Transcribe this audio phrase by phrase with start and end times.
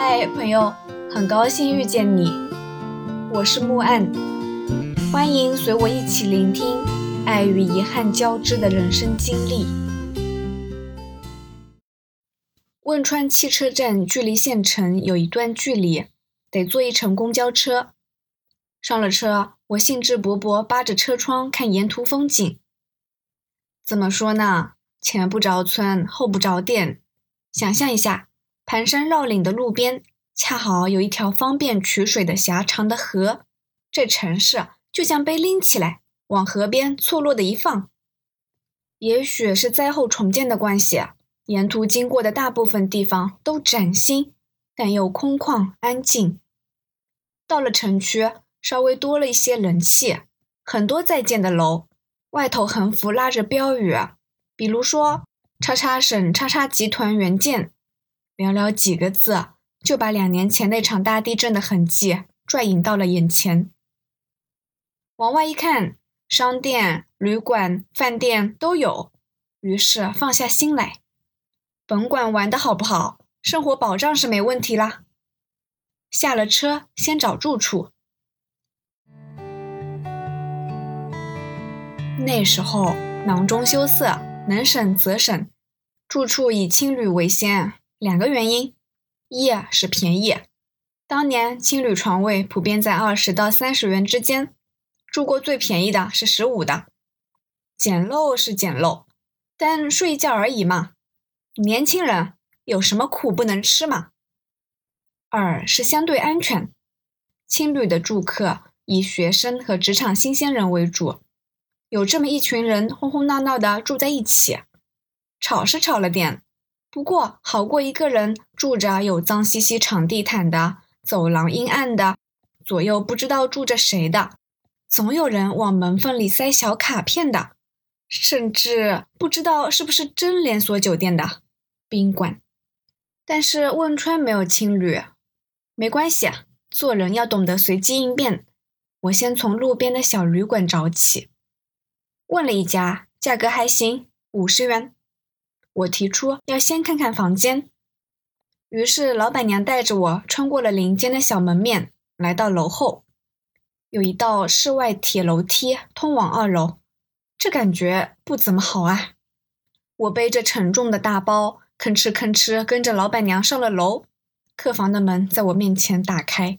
[0.00, 0.72] 嗨，朋友，
[1.10, 2.30] 很高兴遇见你，
[3.32, 4.08] 我是木岸，
[5.10, 6.78] 欢迎随我一起聆听
[7.26, 9.66] 爱与遗憾交织的人生经历。
[12.82, 16.04] 汶川汽车站距离县城有一段距离，
[16.48, 17.90] 得坐一程公交车。
[18.80, 22.60] 上了车，我兴致勃勃扒着车窗看沿途风景。
[23.84, 24.74] 怎么说呢？
[25.00, 27.00] 前不着村，后不着店。
[27.50, 28.27] 想象一下，
[28.70, 30.02] 盘山绕岭的路边，
[30.34, 33.46] 恰好有一条方便取水的狭长的河，
[33.90, 37.88] 这城市就像被拎起来往河边错落的一放。
[38.98, 41.02] 也许是灾后重建的关系，
[41.46, 44.34] 沿途经过的大部分地方都崭新，
[44.76, 46.38] 但又空旷安静。
[47.46, 50.18] 到了城区，稍微多了一些人气，
[50.62, 51.86] 很多在建的楼，
[52.32, 53.96] 外头横幅拉着标语，
[54.54, 55.22] 比如说。
[55.60, 57.72] 叉叉省叉叉集团援建，
[58.38, 59.48] 寥寥几个字
[59.82, 63.70] 就把两年前那场大地震的痕迹拽引到了眼前。
[65.16, 65.96] 往外一看，
[66.28, 69.12] 商店、旅馆、饭店都有，
[69.60, 71.00] 于是放下心来，
[71.86, 75.02] 甭管玩的好不好，生活保障是没问题啦。
[76.10, 77.90] 下了车，先找住处。
[82.24, 82.94] 那时候
[83.26, 84.18] 囊中羞涩。
[84.48, 85.46] 能省则省，
[86.08, 87.74] 住处以青旅为先。
[87.98, 88.76] 两个原因：
[89.26, 90.36] 一是便宜，
[91.08, 94.54] 当年青旅床位普遍在二十到三十元之间，
[95.08, 96.86] 住过最便宜的是十五的。
[97.76, 99.06] 简陋是简陋，
[99.56, 100.92] 但睡一觉而已嘛。
[101.56, 104.10] 年轻人有什么苦不能吃嘛？
[105.28, 106.72] 二是相对安全，
[107.48, 111.20] 青旅的住客以学生和职场新鲜人为主。
[111.88, 114.60] 有这么一群人哄哄闹闹的住在一起，
[115.40, 116.44] 吵是吵了点，
[116.90, 122.16] 不过好过一个人住着有脏兮兮场地毯的走廊阴暗的，
[122.64, 124.38] 左右不知道住着谁的，
[124.88, 127.50] 总有人往门缝里塞小卡片的，
[128.08, 131.42] 甚至不知道是不是真连锁酒店的
[131.88, 132.40] 宾馆。
[133.26, 135.02] 但是汶川没有青旅，
[135.74, 136.30] 没关系，
[136.70, 138.46] 做人要懂得随机应变。
[139.00, 141.28] 我先从路边的小旅馆找起。
[142.28, 144.94] 问了一家，价格还行，五十元。
[145.78, 147.68] 我提出要先看看房间，
[148.68, 153.04] 于是老板娘带着我穿过了林间的小门面，来到楼后，
[153.90, 156.78] 有一道室外铁楼梯通往二楼，
[157.38, 159.12] 这感觉不怎么好啊。
[159.96, 164.04] 我背着沉重的大包，吭哧吭哧跟着老板娘上了楼，
[164.56, 166.58] 客房的门在我面前打开。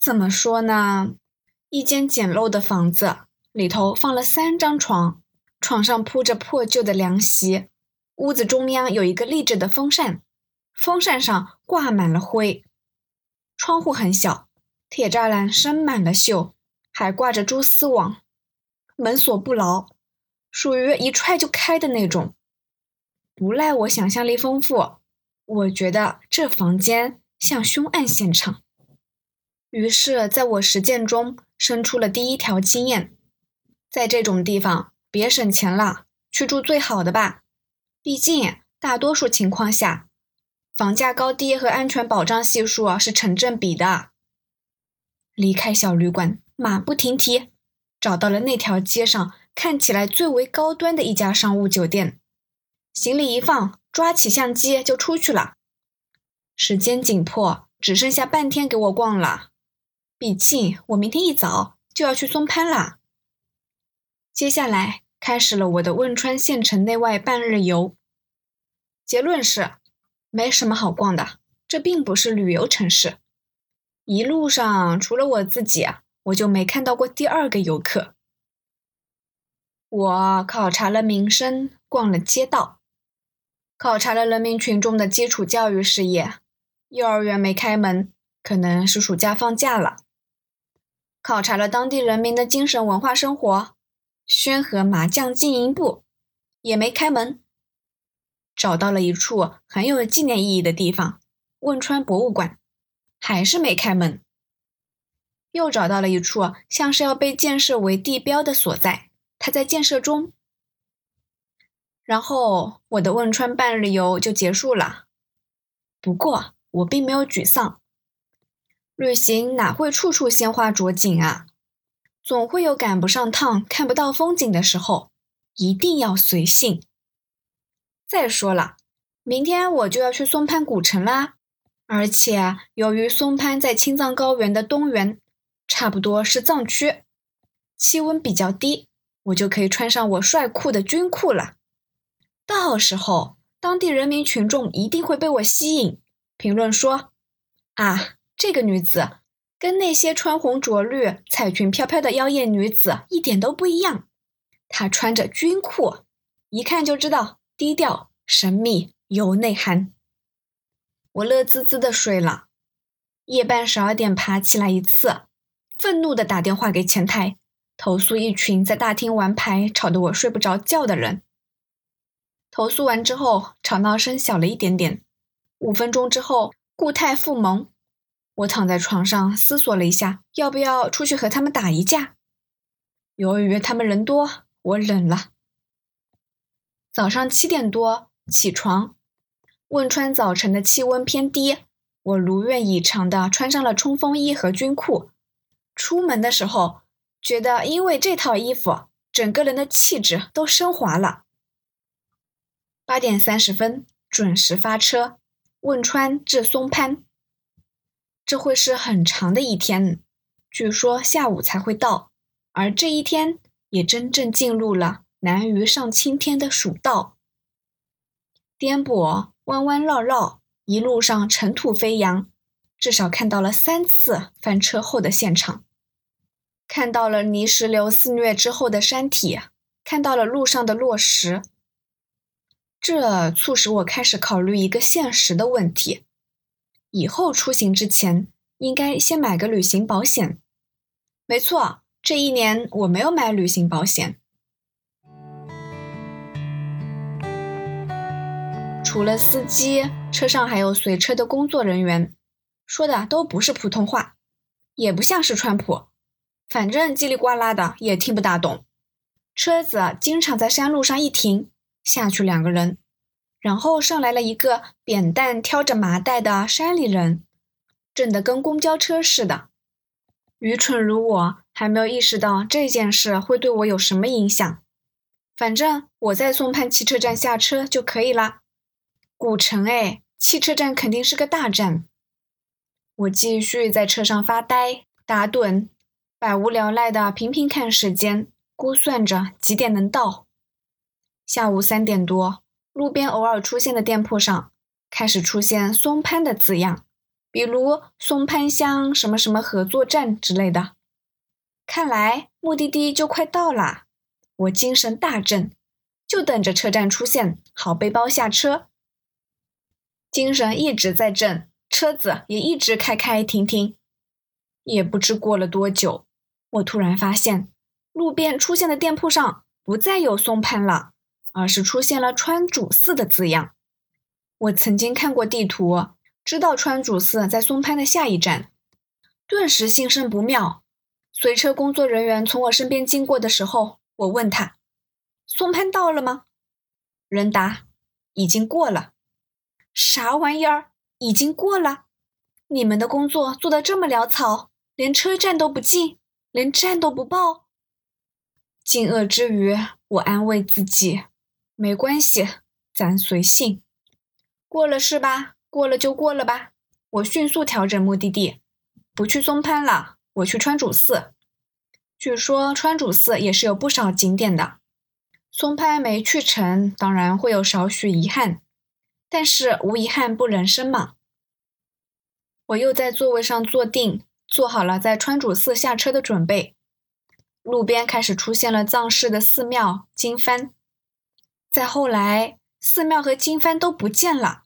[0.00, 1.14] 怎么说呢？
[1.68, 3.18] 一间简陋的房子。
[3.52, 5.22] 里头放了三张床，
[5.60, 7.68] 床上铺着破旧的凉席，
[8.16, 10.22] 屋子中央有一个立着的风扇，
[10.72, 12.64] 风扇上挂满了灰。
[13.56, 14.48] 窗户很小，
[14.88, 16.52] 铁栅栏生满了锈，
[16.92, 18.22] 还挂着蛛丝网。
[18.96, 19.88] 门锁不牢，
[20.50, 22.34] 属于一踹就开的那种。
[23.34, 24.96] 不赖我想象力丰富，
[25.44, 28.62] 我觉得这房间像凶案现场。
[29.70, 33.14] 于是，在我实践中生出了第一条经验。
[33.90, 37.42] 在这种地方，别省钱了，去住最好的吧。
[38.02, 40.08] 毕竟大多数情况下，
[40.74, 44.10] 房价高低和安全保障系数是成正比的。
[45.34, 47.50] 离开小旅馆，马不停蹄，
[48.00, 52.20] 找到了那条街上看起来最为高端的一家商务酒店。
[52.92, 55.54] 行李一放，抓起相机就出去了。
[56.54, 59.50] 时间紧迫，只剩下半天给我逛了。
[60.16, 62.96] 毕竟我明天一早就要去松潘了。
[64.36, 67.96] 接下来开始了我的汶川县城内外半日游。
[69.06, 69.76] 结论是，
[70.28, 73.16] 没什么好逛的，这并不是旅游城市。
[74.04, 75.86] 一路上除了我自己，
[76.24, 78.12] 我就没看到过第二个游客。
[79.88, 82.80] 我考察了民生，逛了街道，
[83.78, 86.34] 考察了人民群众的基础教育事业。
[86.90, 88.12] 幼儿园没开门，
[88.42, 89.96] 可能是暑假放假了。
[91.22, 93.75] 考察了当地人民的精神文化生活。
[94.26, 96.04] 宣和麻将经营部
[96.62, 97.40] 也没开门，
[98.54, 101.20] 找到了一处很有纪念意义的地方——
[101.60, 102.58] 汶川博物馆，
[103.20, 104.20] 还是没开门。
[105.52, 110.32] 又找到了一处像是要被建设为地标的所在，它在建设中。
[112.02, 115.06] 然后我的汶川半日游就结束了。
[116.00, 117.80] 不过我并没有沮丧，
[118.96, 121.46] 旅行哪会处处鲜花着锦啊？
[122.26, 125.12] 总会有赶不上趟、看不到风景的时候，
[125.54, 126.82] 一定要随性。
[128.04, 128.74] 再说了，
[129.22, 131.36] 明天我就要去松潘古城啦，
[131.86, 135.20] 而且由于松潘在青藏高原的东缘，
[135.68, 137.04] 差不多是藏区，
[137.76, 138.88] 气温比较低，
[139.22, 141.54] 我就可以穿上我帅酷的军裤了。
[142.44, 146.00] 到时候，当地人民群众一定会被我吸引，
[146.36, 147.12] 评论说
[147.74, 149.18] ：“啊，这个女子
[149.58, 154.06] 跟那些穿红着绿、彩裙飘飘的妖艳女子一点都不一样。
[154.68, 155.98] 她穿着军裤，
[156.50, 159.92] 一看就知道低调、神秘、有内涵。”
[161.12, 162.48] 我乐滋滋的睡了，
[163.24, 165.22] 夜半十二点爬起来一次，
[165.78, 167.36] 愤怒的打电话给前台，
[167.78, 171.22] 投诉一群在大厅玩牌吵得我睡不着觉的人。
[172.50, 175.02] 投诉完之后，吵闹声小了一点点。
[175.58, 177.70] 五分钟之后，固态复萌。
[178.36, 182.16] 我躺在床上思索了一下，要不要出去和他们打一架？
[183.14, 185.30] 由于他们人多，我忍了。
[186.92, 188.94] 早上七点多起床。
[189.68, 191.56] 汶川早晨的气温偏低，
[192.02, 195.10] 我如愿以偿的穿上了冲锋衣和军裤。
[195.74, 196.82] 出门的时候，
[197.22, 201.24] 觉得因为这套衣服，整个人的气质都升华了。
[202.84, 205.18] 八点三十分准时发车，
[205.60, 207.02] 汶川至松潘。
[208.26, 210.00] 这会是很长的一天，
[210.50, 212.10] 据说下午才会到。
[212.52, 213.38] 而这一天
[213.70, 217.16] 也真正进入了南于上青天的蜀道，
[218.58, 219.30] 颠簸。
[219.46, 222.28] 弯弯绕绕，一路上尘土飞扬，
[222.76, 225.64] 至少看到了三次翻车后的现场，
[226.66, 229.38] 看到了泥石流肆虐之后的山体，
[229.84, 231.42] 看到了路上的落石。
[232.80, 236.02] 这促使我开始考虑一个现实的问题：
[236.90, 238.28] 以后出行之前，
[238.58, 240.38] 应该先买个旅行保险。
[241.26, 244.18] 没错，这一年我没有买旅行保险。
[248.84, 252.14] 除了司机，车上还有随车的工作人员，
[252.64, 254.14] 说的都不是普通话，
[254.74, 255.88] 也不像是川普，
[256.48, 258.64] 反正叽里呱啦的也听不大懂。
[259.34, 261.50] 车子经常在山路上一停，
[261.82, 262.78] 下去两个人，
[263.46, 267.22] 然后上来了一个扁担挑着麻袋的山里人，
[267.94, 269.50] 整得跟公交车似的。
[270.40, 274.58] 愚蠢如我，还没有意识到这件事会对我有什么影响。
[275.36, 278.38] 反正我在松潘汽车站下车就可以了。
[279.16, 281.84] 古城哎，汽车站肯定是个大站。
[282.96, 285.68] 我继续在车上发呆打盹，
[286.18, 288.26] 百无聊赖的频频看时间，
[288.56, 290.26] 估算着几点能到。
[291.24, 292.42] 下午三点多，
[292.76, 294.52] 路边偶尔出现的店铺上
[294.90, 296.84] 开始出现“松潘”的字样，
[297.30, 300.72] 比如“松潘乡什么什么合作站”之类的。
[301.64, 303.86] 看来目的地就快到啦，
[304.36, 305.50] 我精神大振，
[306.06, 308.66] 就等着车站出现，好背包下车。
[310.10, 313.74] 精神一直在震，车子也一直开开停停。
[314.64, 316.04] 也不知过了多久，
[316.50, 317.48] 我突然发现，
[317.92, 320.92] 路边出现的店铺上不再有松潘了，
[321.36, 323.54] 而是出现了川主寺的字样。
[324.38, 325.88] 我曾经看过地图，
[326.24, 328.50] 知道川主寺在松潘的下一站，
[329.26, 330.62] 顿时心生不妙。
[331.12, 334.56] 随车工作人员从我身边经过的时候，我问他
[335.26, 336.24] ：“松潘到了吗？”
[337.08, 337.66] 人答
[338.14, 338.92] ：“已经过了。”
[339.74, 340.70] 啥玩意儿？
[340.98, 341.84] 已经过了？
[342.48, 345.98] 你们的工作做得这么潦草，连车站都不进，
[346.30, 347.44] 连站都不报。
[348.64, 349.54] 惊愕之余，
[349.88, 351.04] 我安慰自己，
[351.58, 352.28] 没关系，
[352.74, 353.62] 咱随性。
[354.46, 355.36] 过了是吧？
[355.48, 356.52] 过了就过了吧。
[356.90, 358.40] 我迅速调整目的地，
[358.94, 361.14] 不去松潘了，我去川主寺。
[361.98, 364.58] 据说川主寺也是有不少景点的。
[365.30, 368.42] 松潘没去成，当然会有少许遗憾。
[369.08, 370.94] 但是无遗憾不人生嘛。
[372.46, 376.54] 我又在座位上坐定，做好了在川主寺下车的准备。
[377.42, 380.50] 路边开始出现了藏式的寺庙、经幡，
[381.50, 384.42] 再后来，寺庙和经幡都不见了，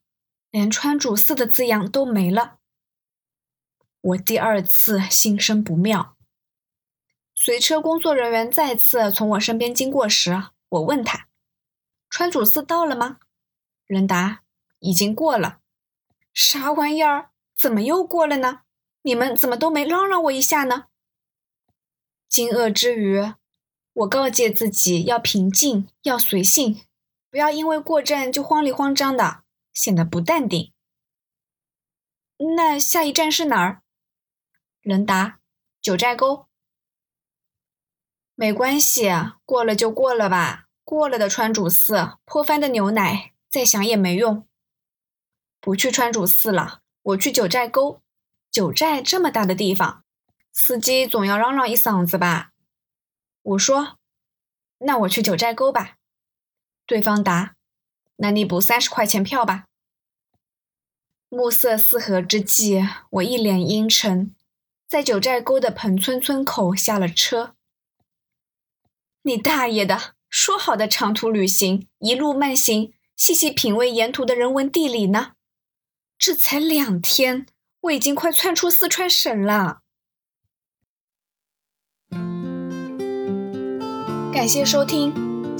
[0.50, 2.58] 连川主寺的字样都没了。
[4.00, 6.16] 我第二次心生不妙。
[7.34, 11.28] 随车工作人员再次从我身边经过时，我问他
[12.08, 13.18] ：“川主寺到了吗？”
[13.86, 14.42] 人答。
[14.82, 15.60] 已经过了，
[16.32, 17.32] 啥玩意儿？
[17.54, 18.62] 怎么又过了呢？
[19.02, 20.86] 你们怎么都没嚷嚷我一下呢？
[22.26, 23.34] 惊愕之余，
[23.92, 26.80] 我告诫自己要平静，要随性，
[27.30, 30.72] 不要因为过站就慌里慌张的，显得不淡定。
[32.56, 33.82] 那下一站是哪儿？
[34.80, 35.38] 人答：
[35.80, 36.46] 九寨沟。
[38.34, 39.10] 没关系，
[39.44, 40.66] 过了就过了吧。
[40.82, 44.48] 过了的川主寺，泼翻的牛奶，再想也没用。
[45.60, 48.02] 不去川主寺了，我去九寨沟。
[48.50, 50.04] 九寨这么大的地方，
[50.50, 52.50] 司机总要嚷嚷一嗓子吧？
[53.42, 53.98] 我说
[54.78, 55.98] ：“那我去九寨沟吧。”
[56.90, 57.54] 对方答
[58.18, 59.66] ：“那你补三十块钱票吧。”
[61.30, 64.34] 暮色四合之际，我一脸阴沉，
[64.88, 67.54] 在九寨沟的彭村村口下了车。
[69.22, 70.14] 你大爷的！
[70.28, 75.34] 说好的长途旅行，一路慢行，细细品味沿途的人文地理呢？
[76.18, 77.46] 这才两天，
[77.82, 79.82] 我已经快窜出四川省了。
[84.32, 85.29] 感谢收听，